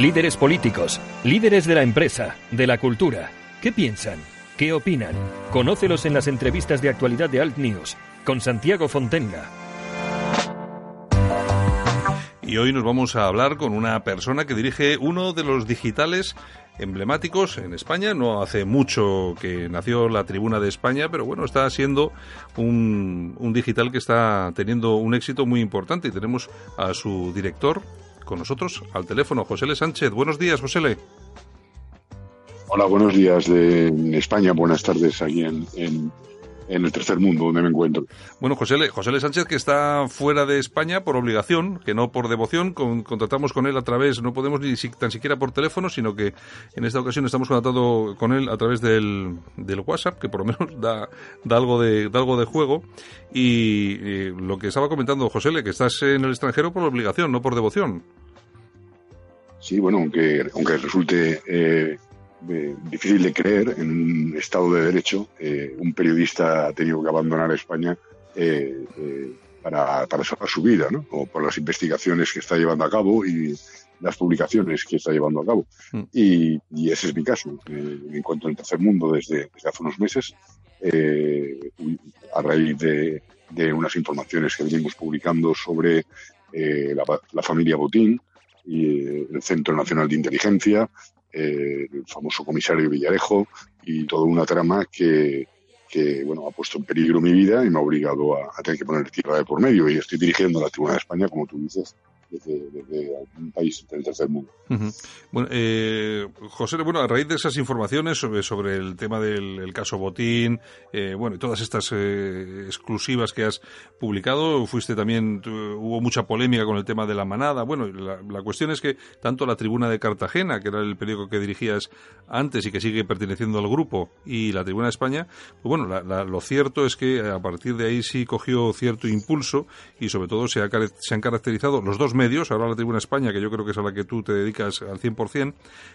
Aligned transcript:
Líderes 0.00 0.38
políticos, 0.38 0.98
líderes 1.24 1.66
de 1.66 1.74
la 1.74 1.82
empresa, 1.82 2.34
de 2.50 2.66
la 2.66 2.78
cultura. 2.78 3.30
¿Qué 3.60 3.70
piensan? 3.70 4.18
¿Qué 4.56 4.72
opinan? 4.72 5.14
Conócelos 5.52 6.06
en 6.06 6.14
las 6.14 6.26
entrevistas 6.26 6.80
de 6.80 6.88
actualidad 6.88 7.28
de 7.28 7.42
Alt 7.42 7.58
News 7.58 7.98
con 8.24 8.40
Santiago 8.40 8.88
Fontenga. 8.88 9.50
Y 12.40 12.56
hoy 12.56 12.72
nos 12.72 12.82
vamos 12.82 13.14
a 13.14 13.26
hablar 13.26 13.58
con 13.58 13.74
una 13.74 14.02
persona 14.02 14.46
que 14.46 14.54
dirige 14.54 14.96
uno 14.96 15.34
de 15.34 15.44
los 15.44 15.66
digitales 15.66 16.34
emblemáticos 16.78 17.58
en 17.58 17.74
España. 17.74 18.14
No 18.14 18.42
hace 18.42 18.64
mucho 18.64 19.34
que 19.38 19.68
nació 19.68 20.08
la 20.08 20.24
Tribuna 20.24 20.60
de 20.60 20.70
España, 20.70 21.10
pero 21.10 21.26
bueno, 21.26 21.44
está 21.44 21.68
siendo 21.68 22.10
un, 22.56 23.36
un 23.38 23.52
digital 23.52 23.92
que 23.92 23.98
está 23.98 24.50
teniendo 24.56 24.94
un 24.94 25.12
éxito 25.12 25.44
muy 25.44 25.60
importante 25.60 26.08
y 26.08 26.10
tenemos 26.10 26.48
a 26.78 26.94
su 26.94 27.34
director 27.34 27.82
con 28.30 28.38
nosotros 28.38 28.84
al 28.92 29.06
teléfono, 29.06 29.44
José 29.44 29.64
L. 29.64 29.74
Sánchez. 29.74 30.12
Buenos 30.12 30.38
días, 30.38 30.60
José 30.60 30.78
L. 30.78 30.96
Hola, 32.68 32.84
buenos 32.84 33.12
días 33.12 33.48
de 33.48 34.16
España, 34.16 34.52
buenas 34.52 34.84
tardes 34.84 35.20
aquí 35.20 35.42
en, 35.42 35.66
en 36.70 36.84
el 36.84 36.92
tercer 36.92 37.18
mundo 37.18 37.46
donde 37.46 37.62
me 37.62 37.68
encuentro. 37.68 38.06
Bueno, 38.40 38.54
José 38.54 38.76
L. 38.76 38.88
José 38.88 39.10
L. 39.10 39.20
Sánchez, 39.20 39.44
que 39.44 39.56
está 39.56 40.06
fuera 40.08 40.46
de 40.46 40.58
España 40.58 41.02
por 41.02 41.16
obligación, 41.16 41.80
que 41.84 41.94
no 41.94 42.12
por 42.12 42.28
devoción, 42.28 42.72
con, 42.72 43.02
contratamos 43.02 43.52
con 43.52 43.66
él 43.66 43.76
a 43.76 43.82
través, 43.82 44.22
no 44.22 44.32
podemos 44.32 44.60
ni 44.60 44.74
tan 44.98 45.10
siquiera 45.10 45.36
por 45.36 45.50
teléfono, 45.50 45.88
sino 45.88 46.14
que 46.14 46.32
en 46.74 46.84
esta 46.84 47.00
ocasión 47.00 47.26
estamos 47.26 47.48
contratando 47.48 48.14
con 48.16 48.32
él 48.32 48.48
a 48.48 48.56
través 48.56 48.80
del, 48.80 49.38
del 49.56 49.80
WhatsApp, 49.80 50.20
que 50.20 50.28
por 50.28 50.46
lo 50.46 50.46
menos 50.46 50.80
da, 50.80 51.08
da, 51.44 51.56
algo, 51.56 51.80
de, 51.80 52.08
da 52.08 52.20
algo 52.20 52.38
de 52.38 52.46
juego. 52.46 52.82
Y, 53.34 54.30
lo 54.30 54.58
que 54.58 54.68
estaba 54.68 54.88
comentando 54.88 55.28
José 55.28 55.48
L., 55.48 55.64
que 55.64 55.70
estás 55.70 56.00
en 56.02 56.24
el 56.24 56.30
extranjero 56.30 56.72
por 56.72 56.84
obligación, 56.84 57.32
no 57.32 57.42
por 57.42 57.56
devoción. 57.56 58.04
Sí, 59.60 59.78
bueno, 59.78 59.98
aunque, 59.98 60.46
aunque 60.54 60.78
resulte 60.78 61.42
eh, 61.46 61.98
difícil 62.90 63.22
de 63.22 63.32
creer, 63.32 63.74
en 63.78 63.90
un 63.90 64.36
Estado 64.36 64.72
de 64.72 64.86
Derecho, 64.86 65.28
eh, 65.38 65.74
un 65.78 65.92
periodista 65.92 66.68
ha 66.68 66.72
tenido 66.72 67.02
que 67.02 67.08
abandonar 67.08 67.52
España 67.52 67.96
eh, 68.34 68.84
eh, 68.96 69.32
para, 69.62 70.06
para, 70.06 70.24
salvar 70.24 70.48
su 70.48 70.62
vida, 70.62 70.88
¿no? 70.90 71.04
O 71.10 71.26
por 71.26 71.44
las 71.44 71.58
investigaciones 71.58 72.32
que 72.32 72.38
está 72.38 72.56
llevando 72.56 72.84
a 72.84 72.90
cabo 72.90 73.24
y 73.26 73.54
las 74.00 74.16
publicaciones 74.16 74.84
que 74.84 74.96
está 74.96 75.12
llevando 75.12 75.40
a 75.40 75.46
cabo. 75.46 75.66
Mm. 75.92 76.02
Y, 76.12 76.60
y, 76.74 76.90
ese 76.90 77.08
es 77.08 77.14
mi 77.14 77.22
caso. 77.22 77.58
en 77.66 78.22
cuanto 78.22 78.48
al 78.48 78.56
tercer 78.56 78.78
mundo, 78.78 79.12
desde, 79.12 79.50
desde 79.54 79.68
hace 79.68 79.82
unos 79.82 79.98
meses, 79.98 80.34
a 82.34 82.40
raíz 82.40 82.78
de, 82.78 83.22
de, 83.50 83.72
unas 83.72 83.94
informaciones 83.96 84.56
que 84.56 84.64
venimos 84.64 84.94
publicando 84.94 85.54
sobre 85.54 86.06
la, 86.54 87.04
la 87.32 87.42
familia 87.42 87.76
Botín, 87.76 88.18
y 88.64 89.06
el 89.34 89.42
Centro 89.42 89.74
Nacional 89.74 90.08
de 90.08 90.16
Inteligencia, 90.16 90.88
eh, 91.32 91.86
el 91.92 92.04
famoso 92.06 92.44
comisario 92.44 92.90
Villarejo 92.90 93.46
y 93.84 94.04
toda 94.04 94.24
una 94.24 94.44
trama 94.44 94.84
que, 94.90 95.46
que 95.88 96.24
bueno, 96.24 96.46
ha 96.46 96.50
puesto 96.50 96.78
en 96.78 96.84
peligro 96.84 97.20
mi 97.20 97.32
vida 97.32 97.64
y 97.64 97.70
me 97.70 97.78
ha 97.78 97.82
obligado 97.82 98.36
a, 98.36 98.50
a 98.56 98.62
tener 98.62 98.78
que 98.78 98.84
poner 98.84 99.10
tierra 99.10 99.36
de 99.36 99.44
por 99.44 99.60
medio. 99.60 99.88
Y 99.88 99.98
estoy 99.98 100.18
dirigiendo 100.18 100.60
la 100.60 100.68
Tribuna 100.68 100.92
de 100.92 100.98
España, 100.98 101.28
como 101.28 101.46
tú 101.46 101.58
dices, 101.58 101.94
desde, 102.30 103.10
un 103.38 103.50
país 103.52 103.86
del 103.90 104.04
tercer 104.04 104.28
mundo. 104.28 104.50
Bueno, 105.32 105.48
eh, 105.50 106.28
José, 106.50 106.76
bueno, 106.82 107.00
a 107.00 107.06
raíz 107.08 107.26
de 107.26 107.34
esas 107.34 107.56
informaciones 107.56 108.18
sobre, 108.18 108.42
sobre 108.42 108.76
el 108.76 108.96
tema 108.96 109.18
del 109.18 109.72
caso 109.72 109.98
Botín, 109.98 110.60
eh, 110.92 111.14
bueno, 111.14 111.36
y 111.36 111.38
todas 111.38 111.60
estas 111.60 111.90
eh, 111.92 112.64
exclusivas 112.66 113.32
que 113.32 113.44
has 113.44 113.60
publicado, 113.98 114.64
fuiste 114.66 114.94
también, 114.94 115.42
hubo 115.44 116.00
mucha 116.00 116.26
polémica 116.26 116.64
con 116.64 116.76
el 116.76 116.84
tema 116.84 117.06
de 117.06 117.14
la 117.14 117.24
manada. 117.24 117.64
Bueno, 117.64 117.86
la, 117.88 118.22
la, 118.22 118.42
cuestión 118.42 118.70
es 118.70 118.80
que 118.80 118.96
tanto 119.20 119.44
la 119.44 119.56
Tribuna 119.56 119.88
de 119.88 119.98
Cartagena, 119.98 120.60
que 120.60 120.68
era 120.68 120.80
el 120.80 120.96
periódico 120.96 121.28
que 121.28 121.40
dirigías 121.40 121.90
antes 122.28 122.64
y 122.64 122.70
que 122.70 122.80
sigue 122.80 123.04
perteneciendo 123.04 123.58
al 123.58 123.68
grupo, 123.68 124.10
y 124.24 124.52
la 124.52 124.64
Tribuna 124.64 124.86
de 124.86 124.90
España, 124.90 125.26
pues 125.62 125.68
bueno, 125.68 125.86
la, 125.86 126.24
lo 126.24 126.40
cierto 126.40 126.86
es 126.86 126.96
que 126.96 127.20
a 127.20 127.40
partir 127.40 127.76
de 127.76 127.86
ahí 127.86 128.02
sí 128.02 128.24
cogió 128.24 128.72
cierto 128.72 129.08
impulso 129.08 129.66
y 129.98 130.08
sobre 130.08 130.28
todo 130.28 130.46
se, 130.46 130.60
ha, 130.60 130.68
se 130.98 131.14
han 131.14 131.20
caracterizado 131.20 131.82
los 131.82 131.98
dos 131.98 132.14
medios, 132.20 132.50
ahora 132.50 132.68
la 132.68 132.76
Tribuna 132.76 132.98
España, 132.98 133.32
que 133.32 133.40
yo 133.40 133.50
creo 133.50 133.64
que 133.64 133.70
es 133.70 133.78
a 133.78 133.82
la 133.82 133.94
que 133.94 134.04
tú 134.04 134.22
te 134.22 134.32
dedicas 134.32 134.82
al 134.82 135.00
100%, 135.00 135.54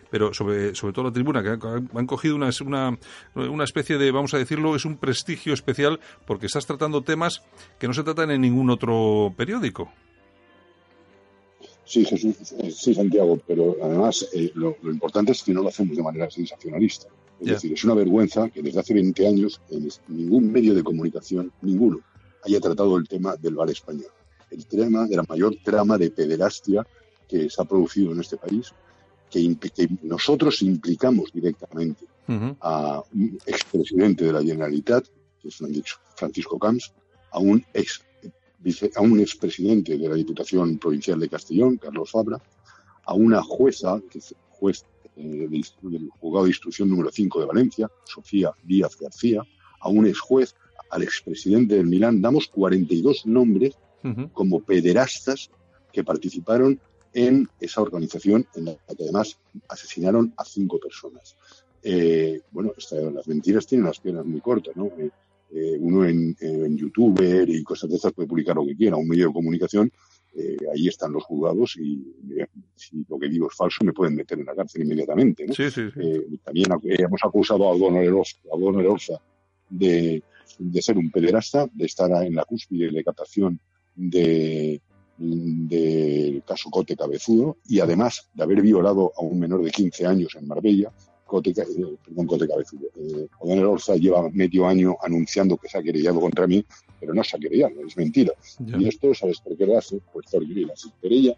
pero 0.10 0.34
sobre, 0.34 0.74
sobre 0.74 0.92
todo 0.92 1.06
la 1.06 1.12
Tribuna, 1.12 1.44
que 1.44 1.50
han, 1.50 2.08
cogido 2.08 2.36
una, 2.36 2.50
una, 2.66 2.98
una 3.36 3.64
especie 3.64 4.00
de, 4.00 4.10
vamos 4.12 4.34
a 4.34 4.40
decirlo, 4.40 4.76
es 4.76 4.86
un 4.86 4.98
prestigio 4.98 5.54
especial 5.54 6.00
porque 6.26 6.48
estás 6.48 6.66
tratando 6.66 7.04
temas 7.04 7.44
que 7.78 7.88
no 7.88 7.94
se 7.94 8.02
tratan 8.02 8.32
en 8.32 8.42
ningún 8.42 8.72
otro 8.72 9.34
periódico. 9.38 9.92
Sí, 11.86 12.04
Jesús, 12.04 12.36
sí, 12.76 12.96
Santiago, 12.96 13.40
pero 13.46 13.76
además 13.84 14.28
eh, 14.34 14.52
lo, 14.56 14.76
lo, 14.82 14.92
importante 14.92 15.34
es 15.34 15.44
que 15.44 15.54
no 15.54 15.62
lo 15.62 15.70
hacemos 15.70 15.96
de 15.96 16.02
manera 16.02 16.28
sensacionalista. 16.32 17.08
Es 17.40 17.48
decir, 17.48 17.74
es 17.74 17.84
una 17.84 17.94
vergüenza 17.94 18.50
que 18.50 18.64
desde 18.64 18.80
hace 18.80 18.96
20 18.96 19.28
años 19.28 19.62
en 19.70 19.90
ningún 20.08 20.52
medio 20.52 20.74
de 20.74 20.82
comunicación, 20.82 21.52
ninguno, 21.62 22.00
haya 22.44 22.60
tratado 22.60 22.98
el 22.98 23.08
tema 23.08 23.36
del 23.36 23.54
bar 23.54 23.70
español 23.70 24.15
el 24.52 24.66
tema 24.68 25.08
de 25.08 25.16
la 25.18 25.26
mayor 25.28 25.56
trama 25.64 25.98
de 25.98 26.12
pederastia 26.12 26.86
que 27.28 27.50
se 27.50 27.62
ha 27.62 27.66
producido 27.66 28.12
en 28.12 28.20
este 28.22 28.38
país, 28.38 28.72
que, 29.30 29.58
que 29.58 29.90
nosotros 30.04 30.62
implicamos 30.62 31.32
directamente 31.34 32.06
uh 32.28 32.32
-huh. 32.32 32.58
a 32.62 33.04
un 33.14 33.38
expresidente 33.46 34.26
de 34.26 34.34
la 34.34 34.44
Generalitat, 34.44 35.06
que 35.42 35.50
es 35.50 35.58
Francisco 36.16 36.58
Camps, 36.60 36.94
a 37.32 37.40
un 37.40 37.66
ex 37.74 38.02
a 38.96 39.02
un 39.02 39.20
expresidente 39.20 39.96
de 39.96 40.10
la 40.10 40.16
Diputación 40.16 40.80
Provincial 40.80 41.20
de 41.20 41.30
Castellón, 41.30 41.78
Carlos 41.78 42.10
Fabra, 42.10 42.42
a 43.06 43.14
una 43.14 43.44
jueza, 43.44 44.02
que 44.10 44.18
es 44.18 44.34
juez 44.50 44.84
eh, 45.16 45.48
del, 45.50 45.64
del 45.84 46.10
juzgado 46.10 46.46
de 46.46 46.50
instrucción 46.52 46.90
número 46.90 47.12
5 47.12 47.42
de 47.42 47.46
Valencia, 47.46 47.92
Sofía 48.06 48.52
Díaz 48.64 48.98
García, 49.00 49.44
a 49.80 49.90
un 49.90 50.08
ex 50.08 50.20
juez, 50.20 50.56
al 50.90 51.04
expresidente 51.04 51.76
del 51.76 51.86
Milán, 51.86 52.22
damos 52.22 52.48
42 52.48 53.28
nombres 53.28 53.76
-huh. 54.10 54.32
como 54.32 54.62
pederastas 54.62 55.50
que 55.92 56.04
participaron 56.04 56.80
en 57.14 57.48
esa 57.60 57.82
organización 57.82 58.46
en 58.56 58.66
la 58.66 58.76
que 58.76 59.04
además 59.04 59.40
asesinaron 59.70 60.34
a 60.38 60.44
cinco 60.44 60.80
personas. 60.80 61.36
Eh, 61.82 62.42
bueno, 62.52 62.74
esta, 62.78 62.98
las 62.98 63.28
mentiras 63.28 63.66
tienen 63.66 63.88
las 63.88 64.00
piernas 64.00 64.26
muy 64.26 64.42
cortas, 64.42 64.76
¿no? 64.76 64.88
Eh, 64.98 65.10
eh, 65.52 65.78
uno 65.80 66.04
en, 66.04 66.36
en, 66.42 66.76
youtuber 66.76 67.48
y 67.48 67.64
cosas 67.64 67.90
de 67.90 67.96
esas 67.96 68.12
puede 68.12 68.28
publicar 68.28 68.56
lo 68.56 68.66
que 68.66 68.76
quiera, 68.76 68.98
un 68.98 69.08
medio 69.08 69.28
de 69.28 69.34
comunicación, 69.34 69.92
ahí 70.74 70.90
están 70.90 71.14
los 71.14 71.24
juzgados 71.24 71.78
y 71.78 72.14
si 72.76 73.06
lo 73.08 73.18
que 73.18 73.30
digo 73.30 73.48
es 73.48 73.56
falso 73.56 73.86
me 73.86 73.94
pueden 73.94 74.16
meter 74.16 74.38
en 74.38 74.48
la 74.48 74.56
cárcel 74.56 74.82
inmediatamente. 74.82 75.46
¿no? 75.46 75.54
Sí, 75.54 75.72
sí, 75.72 75.84
sí. 75.94 76.40
también 76.44 76.68
hemos 76.84 77.22
acusado 77.24 77.72
a 77.72 77.78
Don 77.78 77.96
Orozza 78.76 79.22
de, 79.70 80.22
de 80.60 80.82
ser 80.82 80.98
un 80.98 81.10
pederasta, 81.10 81.70
de 81.72 81.86
estar 81.86 82.12
en 82.26 82.36
la 82.36 82.44
cúspide 82.44 82.92
de 82.92 83.04
captación 83.04 83.62
del 83.96 84.82
de 85.20 86.44
caso 86.46 86.70
Cote 86.70 86.96
Cabezudo 86.96 87.58
y 87.68 87.80
además 87.80 88.30
de 88.34 88.44
haber 88.44 88.62
violado 88.62 89.14
a 89.18 89.22
un 89.22 89.40
menor 89.40 89.64
de 89.64 89.72
15 89.72 90.06
años 90.06 90.36
en 90.36 90.48
Marbella, 90.48 90.92
Cote, 91.26 91.52
eh, 91.52 91.98
perdón, 92.04 92.28
Cote 92.28 92.48
Cabezudo. 92.48 92.88
Eh, 92.96 93.28
O'Donnell 93.40 93.66
Orza 93.66 93.96
lleva 93.96 94.30
medio 94.30 94.68
año 94.68 94.96
anunciando 95.02 95.58
que 95.58 95.70
se 95.70 95.78
ha 95.78 95.84
querellado 95.84 96.20
contra 96.20 96.46
mí, 96.46 96.64
pero 97.00 97.14
no 97.14 97.24
se 97.24 97.38
ha 97.38 97.40
querellado, 97.40 97.74
es 97.86 97.98
mentira. 97.98 98.34
Yeah. 98.64 98.80
Y 98.80 98.88
esto, 98.88 99.14
¿sabes 99.14 99.40
por 99.40 99.58
qué 99.58 99.66
lo 99.66 99.78
hace? 99.78 100.00
Pues 100.14 100.28
porque 100.32 100.62
la 100.62 100.74
querella, 101.02 101.36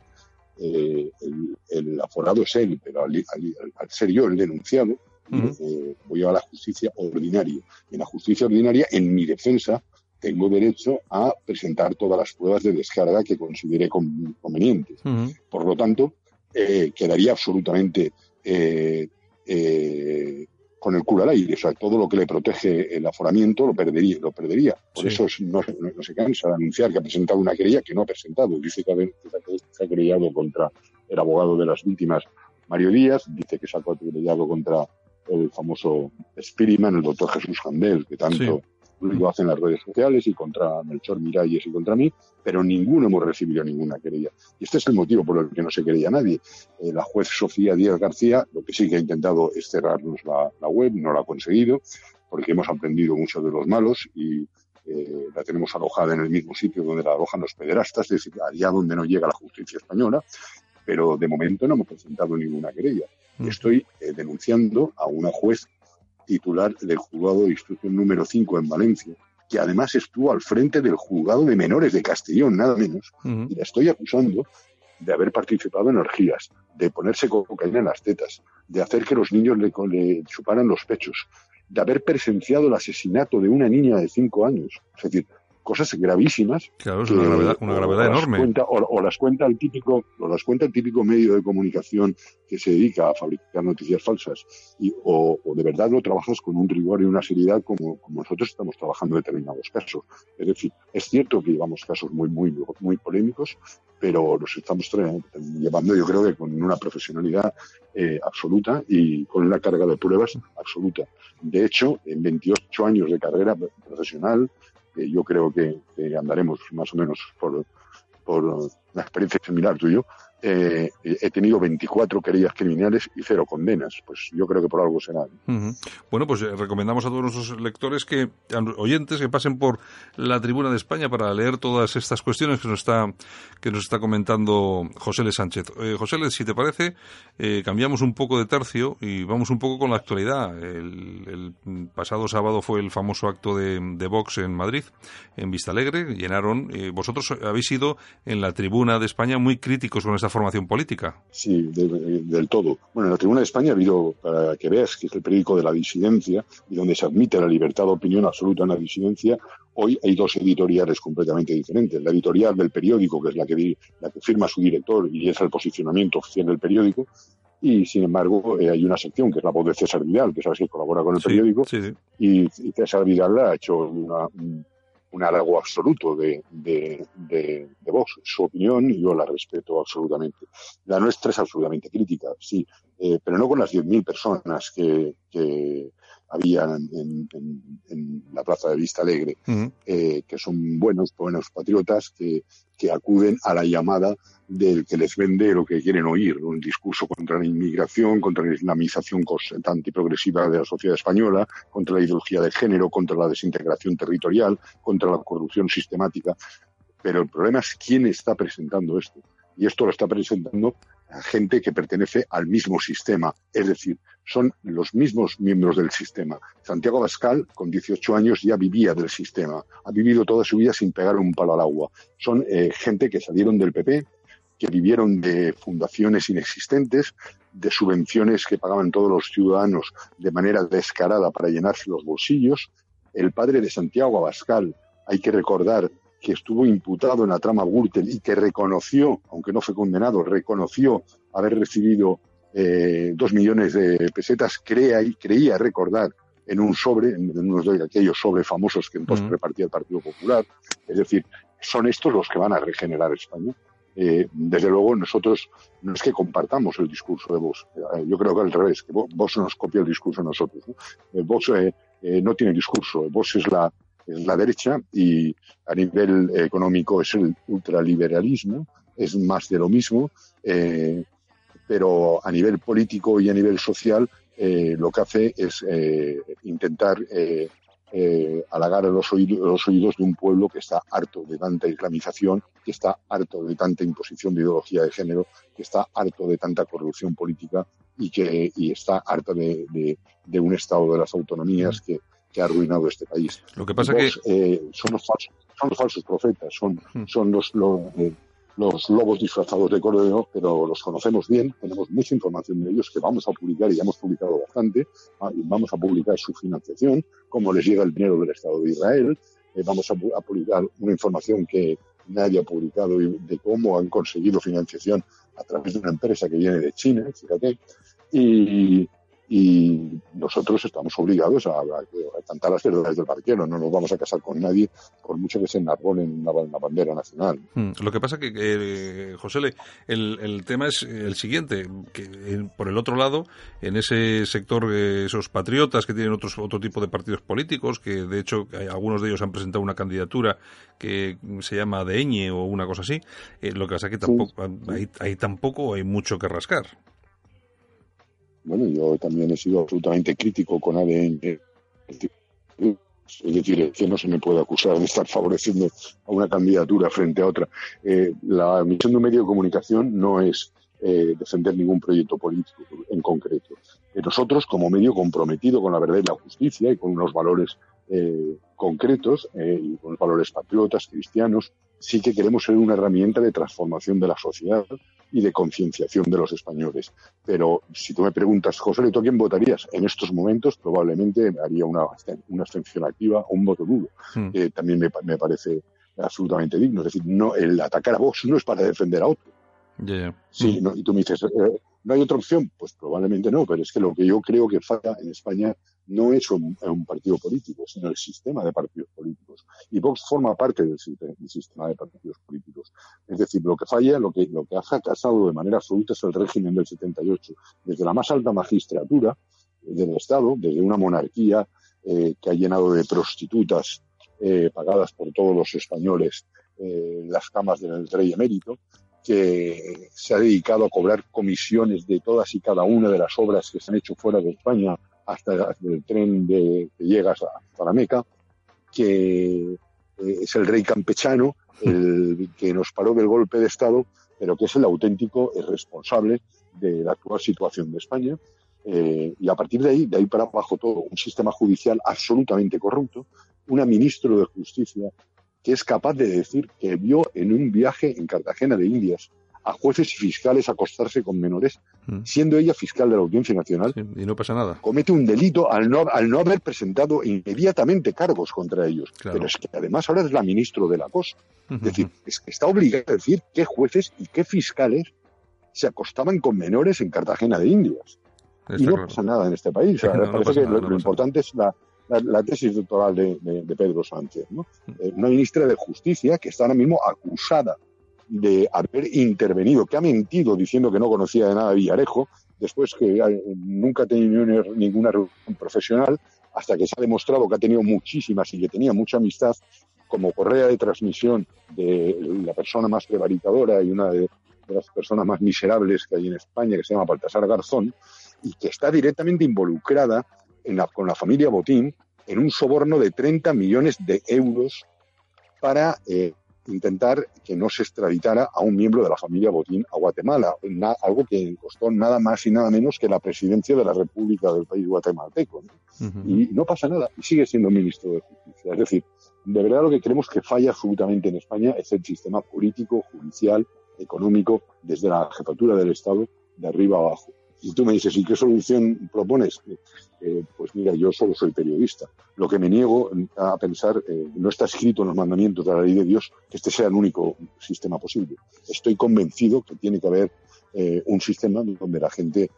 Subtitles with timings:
[0.60, 5.36] eh, el, el, aforado es él, pero al, al, al, ser yo el denunciado, uh
[5.36, 5.58] -huh.
[5.62, 7.62] eh, voy a la justicia ordinaria.
[7.92, 9.82] En la justicia ordinaria, en mi defensa,
[10.20, 15.00] tengo derecho a presentar todas las pruebas de descarga que considere convenientes.
[15.06, 15.40] Uh -huh.
[15.50, 16.14] Por lo tanto,
[16.54, 18.12] eh, quedaría absolutamente
[18.44, 19.08] eh,
[19.46, 20.46] eh,
[20.80, 21.54] con el culo al aire.
[21.54, 24.18] O sea, todo lo que le protege el aforamiento lo perdería.
[24.20, 24.76] Lo perdería.
[24.94, 25.10] Por sí.
[25.10, 28.02] eso no, no, no, se cansa de anunciar que ha presentado una querella que no
[28.02, 28.60] ha presentado.
[28.60, 30.72] Dice que, que se ha querellado contra
[31.10, 32.24] el abogado de las víctimas,
[32.68, 33.24] Mario Díaz.
[33.28, 34.88] Dice que se ha querellado contra
[35.30, 36.12] el famoso
[36.42, 38.62] Spiriman, el doctor Jesús Jandel, que tanto...
[38.64, 42.12] Sí lo hacen las redes sociales y contra Melchor Miralles y contra mí,
[42.44, 44.30] pero ninguno hemos recibido ninguna querella.
[44.60, 46.40] Y este es el motivo por el que no se querella nadie.
[46.80, 50.52] Eh, la juez Sofía Díaz García lo que sí que ha intentado es cerrarnos la,
[50.60, 51.82] la web, no lo ha conseguido,
[52.30, 54.48] porque hemos aprendido mucho de los malos y
[54.86, 58.34] eh, la tenemos alojada en el mismo sitio donde la alojan los pederastas, es decir,
[58.42, 60.24] allá donde no llega la justicia española.
[60.86, 63.06] pero de momento no hemos presentado ninguna querella.
[63.40, 63.48] Mm.
[63.50, 65.68] Estoy eh, denunciando a una juez
[66.28, 69.16] titular del juzgado de instrucción número 5 en Valencia,
[69.50, 73.64] que además estuvo al frente del juzgado de menores de Castellón, nada menos, y la
[73.64, 74.46] estoy acusando
[75.00, 79.32] de haber participado en orgías, de ponerse cocaína en las tetas, de hacer que los
[79.32, 81.28] niños le, le chuparan los pechos,
[81.70, 84.82] de haber presenciado el asesinato de una niña de cinco años.
[84.98, 85.28] Es decir,
[85.68, 86.72] cosas gravísimas.
[86.78, 88.54] Claro, es una gravedad, una gravedad enorme.
[88.70, 92.16] o, las cuenta el típico, o las cuenta el típico medio de comunicación
[92.48, 94.46] que se dedica a fabricar noticias falsas,
[94.80, 98.48] y, o, de verdad lo trabajas con un rigor y una seriedad como, como nosotros
[98.48, 100.04] estamos trabajando en determinados casos.
[100.38, 103.58] Es decir, es cierto que llevamos casos muy, muy, muy polémicos,
[104.00, 104.90] pero los estamos
[105.60, 107.54] llevando yo creo que con una profesionalidad
[107.94, 111.04] eh, absoluta y con una carga de pruebas absoluta.
[111.42, 113.56] De hecho, en 28 años de carrera
[113.86, 114.50] profesional,
[114.98, 115.80] yo creo que,
[116.18, 117.66] andaremos más o menos por,
[118.26, 120.06] por una experiencia similar tuyo,
[120.40, 123.96] eh, he tenido 24 querellas criminales y cero condenas.
[124.06, 125.26] Pues yo creo que por algo será.
[126.12, 128.30] Bueno, pues eh, recomendamos a todos nuestros lectores que,
[128.78, 129.80] oyentes, que pasen por
[130.16, 133.12] la Tribuna de España para leer todas estas cuestiones que nos está,
[133.60, 135.32] que nos está comentando José L.
[135.32, 135.72] Sánchez.
[135.82, 136.96] Eh, José L., si te parece,
[137.64, 140.58] cambiamos un poco de tercio y vamos un poco con la actualidad.
[140.58, 141.56] El,
[141.96, 144.84] pasado sábado fue el famoso acto de, de Vox en Madrid,
[145.36, 146.14] en Vista Alegre.
[146.16, 146.70] Llenaron.
[146.94, 151.16] vosotros habéis sido en la Tribuna de España muy críticos con esta formación política.
[151.32, 152.78] Sí, del todo.
[152.94, 155.58] Bueno, en la Tribuna de España ha habido, para que veas que es el periódico
[155.58, 159.38] de la disidencia y donde se admite la libertad de opinión absoluta en la disidencia,
[159.74, 162.02] hoy hay dos editoriales completamente diferentes.
[162.02, 165.42] La editorial del periódico, que es la que, la que firma su director y es
[165.42, 167.08] el posicionamiento oficial del periódico,
[167.60, 170.44] y sin embargo eh, hay una sección que es la voz de César Vidal, que
[170.44, 171.64] sabes que colabora con el periódico,
[172.20, 174.64] Y, César Vidal ha hecho una, un
[175.14, 178.20] halago absoluto de, de, de, Vox.
[178.24, 180.46] Su opinión yo la respeto absolutamente.
[180.86, 182.66] La nuestra es absolutamente crítica, sí,
[183.00, 185.16] eh, pero no con las 10.000 personas que
[186.30, 187.30] habían en,
[187.90, 189.38] en, la plaza de Vista Alegre,
[189.86, 192.44] eh, que son buenos, buenos patriotas que,
[192.78, 194.16] que acuden a la llamada
[194.48, 198.54] del que les vende lo que quieren oír, un discurso contra la inmigración, contra la
[198.54, 203.28] islamización constante y progresiva de la sociedad española, contra la ideología de género, contra la
[203.28, 206.36] desintegración territorial, contra la corrupción sistemática.
[207.02, 209.22] Pero el problema es quién está presentando esto.
[209.56, 210.76] Y esto lo está presentando
[211.24, 216.40] gente que pertenece al mismo sistema, es decir, son los mismos miembros del sistema.
[216.62, 220.92] Santiago Bascal, con 18 años, ya vivía del sistema, ha vivido toda su vida sin
[220.92, 221.90] pegar un palo al agua.
[222.18, 224.06] Son eh, gente que salieron del PP,
[224.60, 227.14] que vivieron de fundaciones inexistentes,
[227.54, 232.70] de subvenciones que pagaban todos los ciudadanos de manera descarada para llenarse los bolsillos.
[233.14, 234.76] El padre de Santiago Abascal,
[235.06, 235.90] hay que recordar
[236.20, 241.04] que estuvo imputado en la trama Gürtel y que reconoció, aunque no fue condenado, reconoció
[241.34, 242.20] haber recibido
[242.54, 246.10] eh, dos millones de pesetas, crea y creía recordar
[246.46, 250.46] en un sobre, en uno de aquellos sobres famosos que entonces repartía el Partido Popular.
[250.88, 251.26] Es decir,
[251.60, 253.54] son estos los que van a regenerar España.
[253.96, 255.50] Eh, desde luego, nosotros
[255.82, 257.68] no es que compartamos el discurso de Vox.
[257.76, 260.64] Eh, yo creo que al revés, que Vox nos copia el discurso de nosotros.
[260.68, 261.24] ¿no?
[261.24, 261.52] Vox
[262.02, 263.10] no tiene discurso.
[263.10, 263.72] Vox es la,
[264.08, 265.36] es la derecha y
[265.68, 268.66] a nivel económico es el ultraliberalismo,
[268.96, 270.10] es más de lo mismo,
[270.44, 271.04] eh,
[271.68, 276.98] pero a nivel político y a nivel social eh, lo que hace es eh, intentar
[278.52, 282.44] halagar a los, oídos, los oídos de un pueblo que está harto de tanta islamización,
[282.64, 286.66] que está harto de tanta imposición de ideología de género, que está harto de tanta
[286.66, 287.66] corrupción política
[287.98, 292.00] y que y está harto de, de un Estado de las autonomías que,
[292.38, 293.42] que ha arruinado este país.
[293.56, 297.06] Lo que pasa que eh, son los falsos, son los falsos profetas, son, hmm.
[297.08, 297.52] son los,
[297.98, 298.14] eh,
[298.58, 303.00] los, lobos disfrazados de cordero, pero los conocemos bien, tenemos mucha información de ellos que
[303.00, 304.86] vamos a publicar y ya hemos publicado bastante.
[305.20, 309.18] Ah, vamos a publicar su financiación, cómo les llega el dinero del Estado de Israel.
[309.56, 311.76] Eh, vamos a, publicar una información que
[312.06, 315.04] nadie ha publicado de cómo han conseguido financiación
[315.38, 317.58] a través de una empresa que viene de China, fíjate.
[318.12, 318.88] Y,
[319.30, 321.54] y nosotros estamos obligados a,
[322.26, 324.70] cantar las verdades del barquero, no nos vamos a casar con nadie
[325.06, 327.40] por mucho que se enarbolen la, la bandera nacional.
[327.54, 327.72] Hmm.
[327.82, 329.40] Lo que pasa que, que José,
[329.88, 333.26] el, el, tema es el siguiente, que por el otro lado,
[333.62, 338.04] en ese sector, eh, esos patriotas que tienen otros, otro tipo de partidos políticos, que
[338.04, 340.38] de hecho algunos de ellos han presentado una candidatura
[340.78, 341.98] que se llama de
[342.32, 343.02] o una cosa así,
[343.42, 344.34] eh, lo que pasa que tampoco,
[345.00, 346.78] Hay, tampoco hay mucho que rascar
[348.48, 351.20] bueno, yo también he sido absolutamente crítico con ADN.
[353.24, 357.22] Es decir, que no se me puede acusar de estar favoreciendo a una candidatura frente
[357.22, 357.48] a otra.
[357.84, 362.64] Eh, la misión de un medio de comunicación no es eh, defender ningún proyecto político
[362.90, 363.56] en concreto.
[363.96, 367.58] nosotros, como medio comprometido con la verdad y la justicia y con unos valores
[368.58, 374.10] concretos y con valores patriotas, cristianos, sí que queremos ser una herramienta de transformación de
[374.10, 374.66] la sociedad
[375.12, 376.92] y de concienciación de los españoles.
[377.26, 379.68] Pero si tú me preguntas, José, ¿tú a quién votarías?
[379.72, 381.86] En estos momentos probablemente haría una,
[382.30, 383.90] una abstención activa o un voto nulo.
[384.14, 384.32] Hmm.
[384.54, 385.62] también me, me, parece
[385.98, 386.82] absolutamente digno.
[386.82, 389.32] Es decir, no, el atacar a Vox no es para defender a otro.
[390.30, 390.72] Sí, hmm.
[390.76, 392.52] y tú me dices, eh, ¿no hay otra opción?
[392.58, 395.56] Pues probablemente no, pero es que lo que yo creo que falta en España
[395.88, 399.46] no es un, partido político, sino el sistema de partidos políticos.
[399.72, 402.74] Y Vox forma parte del, sistema de partidos políticos.
[403.08, 406.04] Es decir, lo que falla, lo que, lo que ha fracasado de manera absoluta es
[406.04, 407.34] el régimen del 78.
[407.64, 409.18] Desde la más alta magistratura
[409.62, 411.48] del Estado, desde una monarquía
[411.84, 413.82] eh, que ha llenado de prostitutas
[414.20, 416.26] eh, pagadas por todos los españoles
[416.58, 418.58] eh, las camas del rey emérito,
[419.04, 423.50] que se ha dedicado a cobrar comisiones de todas y cada una de las obras
[423.52, 424.76] que se han hecho fuera de España
[425.08, 428.06] hasta el tren de, que llegas hasta la Meca,
[428.72, 429.58] que eh,
[429.98, 433.86] es el rey campechano, el que nos paró del golpe de Estado,
[434.20, 436.22] pero que es el auténtico responsable
[436.60, 438.18] de la actual situación de España.
[438.66, 442.60] Eh, y a partir de ahí, de ahí para abajo todo, un sistema judicial absolutamente
[442.60, 443.06] corrupto,
[443.48, 444.92] una ministro de Justicia
[445.48, 449.10] que es capaz de decir que vio en un viaje en Cartagena de Indias
[449.48, 452.02] a jueces y fiscales acostarse con menores, mm.
[452.04, 453.74] siendo ella fiscal de la Audiencia Nacional.
[453.76, 454.60] y no pasa nada.
[454.60, 458.92] Comete un delito al no, al no haber presentado inmediatamente cargos contra ellos.
[459.02, 461.16] Pero es que además ahora es la ministra de la cosa.
[461.50, 464.94] Es decir, es que está obligada a decir qué jueces y qué fiscales
[465.54, 468.00] se acostaban con menores en Cartagena de Indias.
[468.50, 469.80] y no pasa nada en este país.
[470.12, 474.46] parece que lo, importante es la, tesis doctoral de, Pedro Sánchez, ¿no?
[474.66, 474.72] Mm.
[474.80, 477.56] Eh, una ministra de Justicia que está ahora mismo acusada
[478.10, 482.10] de haber intervenido, que ha mentido diciendo que no conocía de nada a Villarejo,
[482.40, 483.02] después que
[483.36, 486.00] nunca ha tenido ninguna reunión profesional,
[486.34, 489.36] hasta que se ha demostrado que ha tenido muchísimas y que tenía mucha amistad
[489.88, 494.08] como correa de transmisión de la persona más prevaricadora y una de,
[494.48, 497.74] las personas más miserables que hay en España, que se llama Baltasar Garzón,
[498.24, 500.06] y que está directamente involucrada
[500.74, 504.66] con la familia Botín en un soborno de 30 millones de euros
[505.42, 506.14] para eh,
[506.48, 510.36] intentar que no se extraditara a un miembro de la familia Botín a Guatemala,
[510.82, 514.46] algo que costó nada más y nada menos que la presidencia de la República del
[514.46, 515.44] país guatemalteco.
[516.06, 518.54] Y no pasa nada, y sigue siendo ministro de Justicia.
[518.54, 518.84] Es decir,
[519.26, 523.46] de verdad lo que creemos que falla absolutamente en España es el sistema político, judicial,
[523.78, 527.14] económico, desde la jefatura del Estado, de arriba a abajo.
[527.42, 529.42] Y tú me dices, ¿y qué solución propones?
[530.02, 531.90] Eh, pues mira, yo solo soy periodista.
[532.16, 535.62] Lo que me niego a pensar, eh, no está escrito en los mandamientos de la
[535.62, 538.16] ley de Dios que este sea el único sistema posible.
[538.48, 540.12] Estoy convencido que tiene que haber
[540.54, 542.32] eh, un sistema donde la gente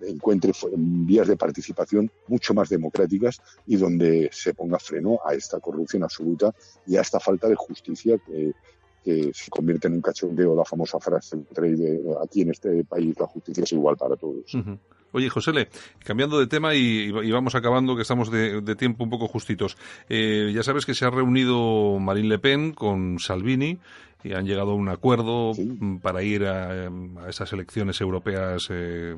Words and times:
encuentre 0.00 0.52
vías 0.76 1.26
de 1.26 1.36
participación 1.36 2.10
mucho 2.28 2.54
más 2.54 2.68
democráticas 2.68 3.40
y 3.66 3.76
donde 3.76 4.30
se 4.32 4.54
ponga 4.54 4.78
freno 4.78 5.18
a 5.24 5.34
esta 5.34 5.58
corrupción 5.60 6.04
absoluta 6.04 6.54
y 6.86 6.96
a 6.96 7.00
esta 7.00 7.18
falta 7.18 7.48
de 7.48 7.56
justicia 7.56 8.18
que, 8.18 8.54
que 9.08 9.30
se 9.32 9.50
convierte 9.50 9.88
en 9.88 9.94
un 9.94 10.02
cachondeo 10.02 10.54
la 10.54 10.66
famosa 10.66 11.00
frase 11.00 11.38
de 11.38 12.00
aquí 12.22 12.42
en 12.42 12.50
este 12.50 12.84
país 12.84 13.18
la 13.18 13.26
justicia 13.26 13.64
es 13.64 13.72
igual 13.72 13.96
para 13.96 14.16
todos. 14.16 14.52
Oye, 15.12 15.30
José, 15.30 15.68
cambiando 16.04 16.38
de 16.38 16.46
tema 16.46 16.74
y, 16.74 17.10
vamos 17.30 17.54
acabando, 17.54 17.96
que 17.96 18.02
estamos 18.02 18.30
de, 18.30 18.76
tiempo 18.76 19.04
un 19.04 19.10
poco 19.10 19.26
justitos. 19.26 19.78
Eh, 20.10 20.52
ya 20.54 20.62
sabes 20.62 20.84
que 20.84 20.94
se 20.94 21.06
ha 21.06 21.10
reunido 21.10 21.98
Marine 21.98 22.28
Le 22.28 22.38
Pen 22.38 22.72
con 22.72 23.18
Salvini 23.18 23.78
y 24.24 24.32
han 24.32 24.46
llegado 24.46 24.72
a 24.72 24.74
un 24.74 24.88
acuerdo 24.88 25.52
para 26.02 26.22
ir 26.22 26.44
a, 26.44 26.90
esas 27.28 27.52
elecciones 27.52 28.00
europeas 28.00 28.68
eh, 28.70 29.16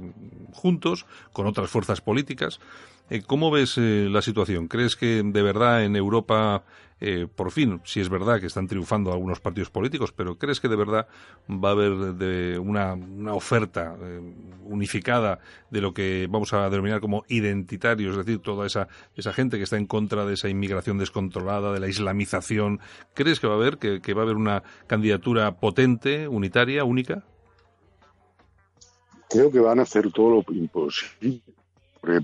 juntos, 0.52 1.06
con 1.32 1.46
otras 1.46 1.70
fuerzas 1.70 2.00
políticas. 2.00 2.60
Eh, 3.08 3.22
¿Cómo 3.26 3.50
ves 3.50 3.76
la 3.78 4.22
situación? 4.22 4.68
¿Crees 4.68 4.96
que 4.96 5.22
de 5.24 5.42
verdad 5.42 5.84
en 5.84 5.96
Europa 5.96 6.64
eh, 7.02 7.26
por 7.34 7.50
fin, 7.50 7.80
si 7.84 8.00
es 8.00 8.10
verdad 8.10 8.40
que 8.40 8.46
están 8.46 8.66
triunfando 8.66 9.10
algunos 9.10 9.40
partidos 9.40 9.70
políticos, 9.70 10.12
pero 10.12 10.36
¿crees 10.36 10.60
que 10.60 10.68
de 10.68 10.76
verdad 10.76 11.08
va 11.48 11.70
a 11.70 11.72
haber 11.72 12.14
de 12.14 12.58
una, 12.58 12.94
oferta 13.32 13.96
eh, 14.02 14.20
unificada 14.64 15.38
de 15.70 15.80
lo 15.80 15.94
que 15.94 16.28
vamos 16.28 16.52
a 16.52 16.68
denominar 16.68 17.00
como 17.00 17.24
identitario, 17.28 18.10
es 18.10 18.16
decir, 18.18 18.40
toda 18.40 18.66
esa, 18.66 18.88
esa 19.16 19.32
gente 19.32 19.56
que 19.56 19.62
está 19.62 19.78
en 19.78 19.86
contra 19.86 20.26
de 20.26 20.34
esa 20.34 20.50
inmigración 20.50 20.98
descontrolada, 20.98 21.72
de 21.72 21.80
la 21.80 21.88
islamización? 21.88 22.80
¿Crees 23.14 23.40
que 23.40 23.46
va 23.46 23.54
a 23.54 23.56
haber, 23.56 23.78
que, 23.78 24.12
va 24.12 24.20
a 24.20 24.24
haber 24.24 24.36
una 24.36 24.62
candidatura 24.90 25.52
potente, 25.52 26.26
unitaria, 26.26 26.82
única? 26.82 27.22
Creo 29.28 29.52
que 29.52 29.60
van 29.60 29.78
a 29.78 29.82
hacer 29.82 30.10
todo 30.10 30.42
lo 30.42 30.52
imposible 30.52 31.42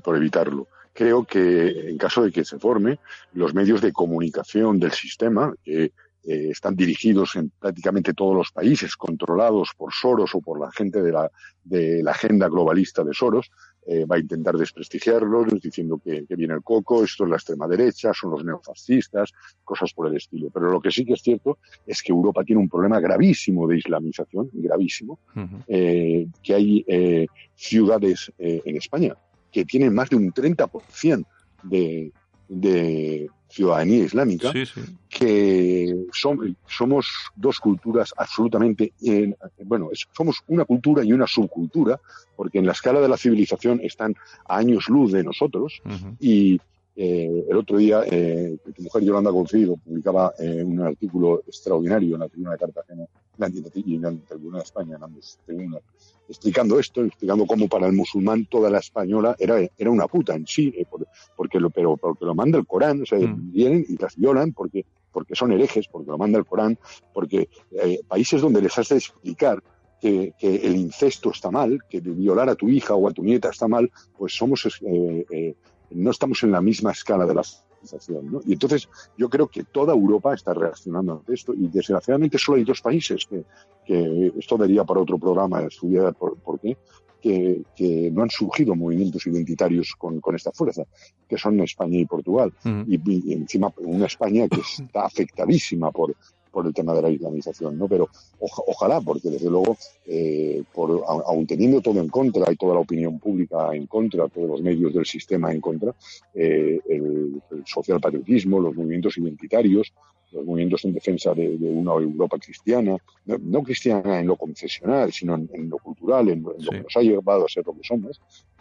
por 0.02 0.16
evitarlo 0.16 0.66
creo 0.96 1.24
que 1.24 1.90
en 1.90 1.98
caso 1.98 2.24
de 2.24 2.32
que 2.32 2.44
se 2.44 2.58
forme, 2.58 2.98
los 3.34 3.54
medios 3.54 3.80
de 3.82 3.92
comunicación 3.92 4.80
del 4.80 4.92
sistema, 4.92 5.54
que 5.62 5.84
eh, 5.84 6.48
están 6.50 6.74
dirigidos 6.74 7.36
en 7.36 7.52
prácticamente 7.60 8.14
todos 8.14 8.34
los 8.34 8.50
países, 8.50 8.96
controlados 8.96 9.70
por 9.76 9.92
Soros 9.92 10.34
o 10.34 10.40
por 10.40 10.58
la 10.58 10.72
gente 10.72 11.02
de 11.02 11.12
la, 11.12 11.30
de 11.62 12.02
la 12.02 12.12
agenda 12.12 12.48
globalista 12.48 13.04
de 13.04 13.12
Soros, 13.12 13.50
eh, 13.86 14.04
va 14.04 14.16
a 14.16 14.18
intentar 14.18 14.56
desprestigiarlos, 14.56 15.60
diciendo 15.60 16.00
que, 16.02 16.24
viene 16.36 16.54
el 16.54 16.62
coco, 16.62 17.04
esto 17.04 17.24
es 17.24 17.30
la 17.30 17.36
extrema 17.36 17.68
derecha, 17.68 18.12
son 18.12 18.32
los 18.32 18.44
neofascistas, 18.44 19.32
cosas 19.64 19.92
por 19.92 20.08
el 20.08 20.16
estilo. 20.16 20.50
Pero 20.50 20.70
lo 20.70 20.80
que 20.80 20.90
sí 20.90 21.04
que 21.04 21.14
es 21.14 21.22
cierto 21.22 21.58
es 21.86 22.02
que 22.02 22.12
Europa 22.12 22.44
tiene 22.44 22.60
un 22.60 22.68
problema 22.68 23.00
gravísimo 23.00 23.66
de 23.66 23.78
islamización, 23.78 24.50
gravísimo, 24.52 25.20
eh, 25.68 26.26
que 26.42 26.54
hay 26.54 27.28
ciudades 27.54 28.32
en 28.38 28.76
España 28.76 29.16
que 29.52 29.64
tienen 29.64 29.94
más 29.94 30.10
de 30.10 30.16
un 30.16 30.32
30% 30.32 31.24
de, 31.62 32.12
de 32.48 33.28
ciudadanía 33.48 34.04
islámica, 34.04 34.52
que 35.08 36.06
somos 36.12 37.06
dos 37.34 37.58
culturas 37.60 38.12
absolutamente, 38.16 38.92
bueno, 39.64 39.90
somos 40.12 40.42
una 40.48 40.64
cultura 40.64 41.04
y 41.04 41.12
una 41.12 41.26
subcultura, 41.26 42.00
porque 42.36 42.58
en 42.58 42.66
la 42.66 42.72
escala 42.72 43.00
de 43.00 43.08
la 43.08 43.16
civilización 43.16 43.80
están 43.82 44.14
a 44.46 44.58
años 44.58 44.88
luz 44.88 45.12
de 45.12 45.24
nosotros, 45.24 45.80
y, 46.20 46.60
Eh, 46.98 47.44
el 47.50 47.56
otro 47.58 47.76
día, 47.76 48.04
eh, 48.10 48.56
tu 48.74 48.82
mujer 48.82 49.02
Yolanda 49.04 49.30
Confido 49.30 49.76
publicaba 49.76 50.32
eh, 50.38 50.64
un 50.64 50.80
artículo 50.80 51.42
extraordinario 51.46 52.14
en 52.14 52.20
la 52.20 52.28
Tribuna 52.28 52.52
de 52.52 52.58
Cartagena 52.58 53.04
y 53.74 53.94
en 53.96 54.02
la 54.02 54.10
Tribuna 54.26 54.58
de 54.58 54.64
España, 54.64 54.96
en 54.96 55.02
ambos 55.02 55.38
tribunas, 55.44 55.82
explicando 56.26 56.78
esto, 56.78 57.04
explicando 57.04 57.44
cómo 57.44 57.68
para 57.68 57.86
el 57.86 57.92
musulmán 57.92 58.46
toda 58.46 58.70
la 58.70 58.78
española 58.78 59.36
era, 59.38 59.58
era 59.76 59.90
una 59.90 60.06
puta 60.06 60.34
en 60.34 60.46
sí, 60.46 60.74
porque, 61.36 61.60
lo, 61.60 61.68
pero 61.68 61.98
porque 61.98 62.24
lo 62.24 62.34
manda 62.34 62.56
el 62.56 62.66
Corán, 62.66 63.02
o 63.02 63.04
sea, 63.04 63.18
mm. 63.18 63.52
vienen 63.52 63.84
y 63.86 63.98
las 63.98 64.16
violan 64.16 64.54
porque, 64.54 64.86
porque 65.12 65.34
son 65.34 65.52
herejes, 65.52 65.88
porque 65.88 66.10
lo 66.10 66.16
manda 66.16 66.38
el 66.38 66.46
Corán, 66.46 66.78
porque 67.12 67.50
países 68.08 68.40
donde 68.40 68.62
les 68.62 68.78
has 68.78 68.88
de 68.88 68.96
explicar 68.96 69.62
que, 70.00 70.32
el 70.40 70.76
incesto 70.76 71.30
está 71.30 71.50
mal, 71.50 71.80
que 71.90 72.00
violar 72.00 72.48
a 72.48 72.54
tu 72.54 72.70
hija 72.70 72.94
o 72.94 73.06
a 73.06 73.12
tu 73.12 73.22
nieta 73.22 73.50
está 73.50 73.68
mal, 73.68 73.90
pues 74.16 74.34
somos 74.34 74.66
no 75.90 76.10
estamos 76.10 76.42
en 76.42 76.52
la 76.52 76.60
misma 76.60 76.92
escala 76.92 77.26
de 77.26 77.34
la 77.34 77.42
civilización. 77.42 78.32
¿no? 78.32 78.40
Y 78.46 78.54
entonces 78.54 78.88
yo 79.16 79.28
creo 79.28 79.48
que 79.48 79.64
toda 79.64 79.94
Europa 79.94 80.34
está 80.34 80.54
reaccionando 80.54 81.14
ante 81.14 81.34
esto 81.34 81.54
y 81.54 81.68
desgraciadamente 81.68 82.38
solo 82.38 82.58
hay 82.58 82.64
dos 82.64 82.80
países 82.80 83.26
que, 83.26 83.44
que 83.84 84.32
esto 84.38 84.56
daría 84.56 84.84
para 84.84 85.00
otro 85.00 85.18
programa 85.18 85.62
estudiar 85.62 86.14
por, 86.14 86.36
por 86.38 86.60
qué, 86.60 86.76
que, 87.20 87.62
que, 87.74 88.10
no 88.12 88.22
han 88.22 88.30
surgido 88.30 88.74
movimientos 88.74 89.26
identitarios 89.26 89.94
con, 89.98 90.20
con 90.20 90.34
esta 90.36 90.52
fuerza, 90.52 90.84
que 91.28 91.38
son 91.38 91.58
España 91.60 91.98
y 91.98 92.04
Portugal. 92.04 92.52
y, 92.64 93.00
y, 93.10 93.32
encima 93.32 93.72
una 93.78 94.06
España 94.06 94.46
que 94.48 94.60
está 94.60 95.06
afectadísima 95.06 95.90
por, 95.90 96.14
por 96.56 96.66
el 96.66 96.72
tema 96.72 96.94
de 96.94 97.02
la 97.02 97.10
islamización, 97.10 97.76
¿no? 97.76 97.86
Pero 97.86 98.08
ojalá, 98.40 99.02
porque 99.02 99.28
desde 99.28 99.50
luego, 99.50 99.76
eh, 100.06 100.62
por, 100.72 101.04
aun 101.06 101.46
teniendo 101.46 101.82
todo 101.82 102.00
en 102.00 102.08
contra 102.08 102.50
y 102.50 102.56
toda 102.56 102.72
la 102.72 102.80
opinión 102.80 103.18
pública 103.18 103.74
en 103.74 103.86
contra, 103.86 104.26
todos 104.28 104.48
los 104.48 104.62
medios 104.62 104.94
del 104.94 105.04
sistema 105.04 105.52
en 105.52 105.60
contra, 105.60 105.94
eh, 106.32 106.80
el, 106.88 107.42
social 107.66 108.00
patriotismo, 108.00 108.58
los 108.58 108.74
movimientos 108.74 109.18
identitarios, 109.18 109.92
los 110.32 110.46
movimientos 110.46 110.82
en 110.86 110.94
defensa 110.94 111.34
de, 111.34 111.58
una 111.60 111.92
Europa 111.92 112.38
cristiana, 112.38 112.96
no, 113.26 113.62
cristiana 113.62 114.18
en 114.20 114.26
lo 114.26 114.36
concesional, 114.36 115.12
sino 115.12 115.34
en, 115.34 115.68
lo 115.68 115.76
cultural, 115.76 116.30
en, 116.30 116.42
lo 116.42 116.54
que 116.54 116.80
nos 116.80 116.96
ha 116.96 117.02
llevado 117.02 117.44
a 117.44 117.48
ser 117.50 117.66
lo 117.66 117.74
que 117.74 117.84
somos, 117.86 118.18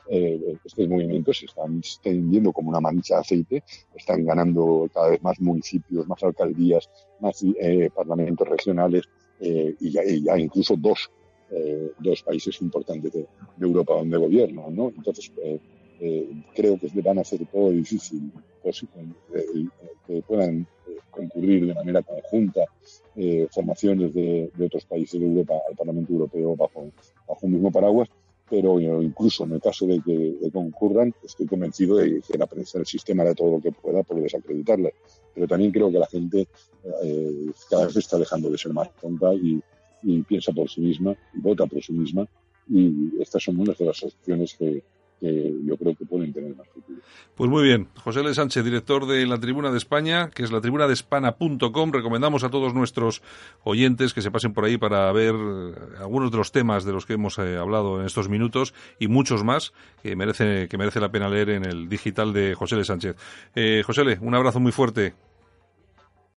eh, 0.10 0.58
estos 0.64 0.88
movimientos 0.88 1.40
se 1.40 1.46
están 1.46 1.78
extendiendo 1.80 2.52
como 2.52 2.70
una 2.70 2.80
mancha 2.80 3.16
de 3.16 3.22
aceite, 3.22 3.64
están 3.94 4.26
ganando 4.26 4.90
cada 4.94 5.10
vez 5.10 5.22
más 5.22 5.40
municipios, 5.40 6.08
más 6.08 6.22
alcaldías, 6.24 6.90
más 7.20 7.44
eh, 7.44 7.90
parlamentos 7.94 8.48
regionales 8.48 9.04
eh, 9.40 9.76
y, 9.80 9.92
ya, 9.92 10.38
incluso 10.38 10.76
dos, 10.78 11.10
eh, 11.52 11.92
dos 12.00 12.22
países 12.24 12.62
importantes 12.62 13.14
de, 13.14 13.28
Europa 13.60 13.94
donde 13.94 14.18
gobiernan. 14.18 14.78
Entonces, 14.96 15.32
creo 16.54 16.78
que 16.78 17.02
van 17.02 17.18
a 17.18 17.22
hacer 17.22 17.46
todo 17.48 17.72
difícil 17.72 18.32
que 18.62 20.22
puedan 20.28 20.68
concurrir 21.10 21.68
de 21.68 21.74
manera 21.74 22.02
conjunta 22.04 22.66
formaciones 23.52 24.14
de, 24.14 24.52
de, 24.54 24.66
otros 24.66 24.86
países 24.86 25.20
de 25.20 25.26
Europa 25.26 25.54
al 25.70 25.76
Parlamento 25.76 26.12
Europeo 26.12 26.56
bajo, 26.56 26.92
bajo 27.28 27.40
un 27.46 27.54
mismo 27.54 27.72
paraguas 27.72 28.10
pero 28.50 28.80
incluso 28.80 29.44
en 29.44 29.54
el 29.54 29.62
caso 29.62 29.88
de 29.88 30.02
que, 30.02 30.50
concurran, 30.52 31.14
estoy 31.24 31.48
convencido 31.48 31.98
de 31.98 32.22
que 32.22 32.38
la 32.38 32.46
prensa 32.46 32.78
del 32.78 32.86
sistema 32.86 33.24
hará 33.24 33.34
todo 33.34 33.52
lo 33.52 33.62
que 33.62 33.72
pueda 33.72 34.04
por 34.04 34.22
desacreditarla. 34.22 34.92
Pero 35.34 35.48
también 35.48 35.72
creo 35.72 35.92
que 35.92 36.00
la 36.00 36.08
gente 36.08 36.48
eh, 37.04 37.52
cada 37.70 37.88
vez 37.88 37.96
está 37.98 38.18
dejando 38.18 38.50
de 38.50 38.58
ser 38.58 38.74
más 38.74 38.90
tonta 39.02 39.34
y, 39.34 39.62
piensa 40.28 40.52
por 40.52 40.70
sí 40.70 40.82
misma 40.82 41.16
vota 41.34 41.66
por 41.66 41.82
sí 41.82 41.92
misma. 41.92 42.28
Y 42.70 43.20
estas 43.20 43.44
son 43.44 43.60
unas 43.60 43.78
de 43.78 43.86
las 43.86 44.04
opciones 44.04 44.54
que, 44.54 44.84
que 45.20 45.54
yo 45.64 45.78
creo 45.78 45.96
que 45.96 46.06
pueden 46.06 46.34
tener 46.34 46.56
más 46.56 46.68
futuro. 46.68 47.00
Pues 47.36 47.50
muy 47.50 47.64
bien, 47.64 47.90
José 48.02 48.22
L. 48.22 48.34
Sánchez, 48.34 48.64
director 48.64 49.06
de 49.06 49.26
la 49.26 49.38
Tribuna 49.38 49.70
de 49.70 49.78
España, 49.78 50.30
que 50.30 50.44
es 50.44 50.52
la 50.52 50.62
tribuna 50.62 50.88
de. 50.88 50.96
Recomendamos 51.92 52.44
a 52.44 52.50
todos 52.50 52.74
nuestros 52.74 53.22
oyentes 53.64 54.14
que 54.14 54.22
se 54.22 54.32
pasen 54.32 54.54
por 54.54 54.64
ahí 54.64 54.78
para 54.78 55.12
ver 55.12 55.36
eh, 55.36 55.74
algunos 56.00 56.32
de 56.32 56.38
los 56.38 56.52
temas 56.52 56.86
de 56.86 56.94
los 56.94 57.06
que 57.06 57.14
hemos 57.14 57.38
eh, 57.38 57.58
hablado 57.58 58.00
en 58.00 58.06
estos 58.06 58.30
minutos 58.30 58.74
y 59.00 59.08
muchos 59.08 59.44
más 59.44 59.74
que 60.02 60.16
merece, 60.16 60.68
que 60.70 60.78
merece 60.78 61.00
la 61.00 61.12
pena 61.12 61.30
leer 61.30 61.50
en 61.50 61.66
el 61.66 61.90
digital 61.90 62.32
de 62.32 62.56
José 62.56 62.76
L. 62.76 62.86
Sánchez. 62.86 63.16
Eh, 63.56 63.84
José 63.86 64.02
L., 64.02 64.18
un 64.22 64.36
abrazo 64.36 64.60
muy 64.60 64.72
fuerte. 64.72 65.14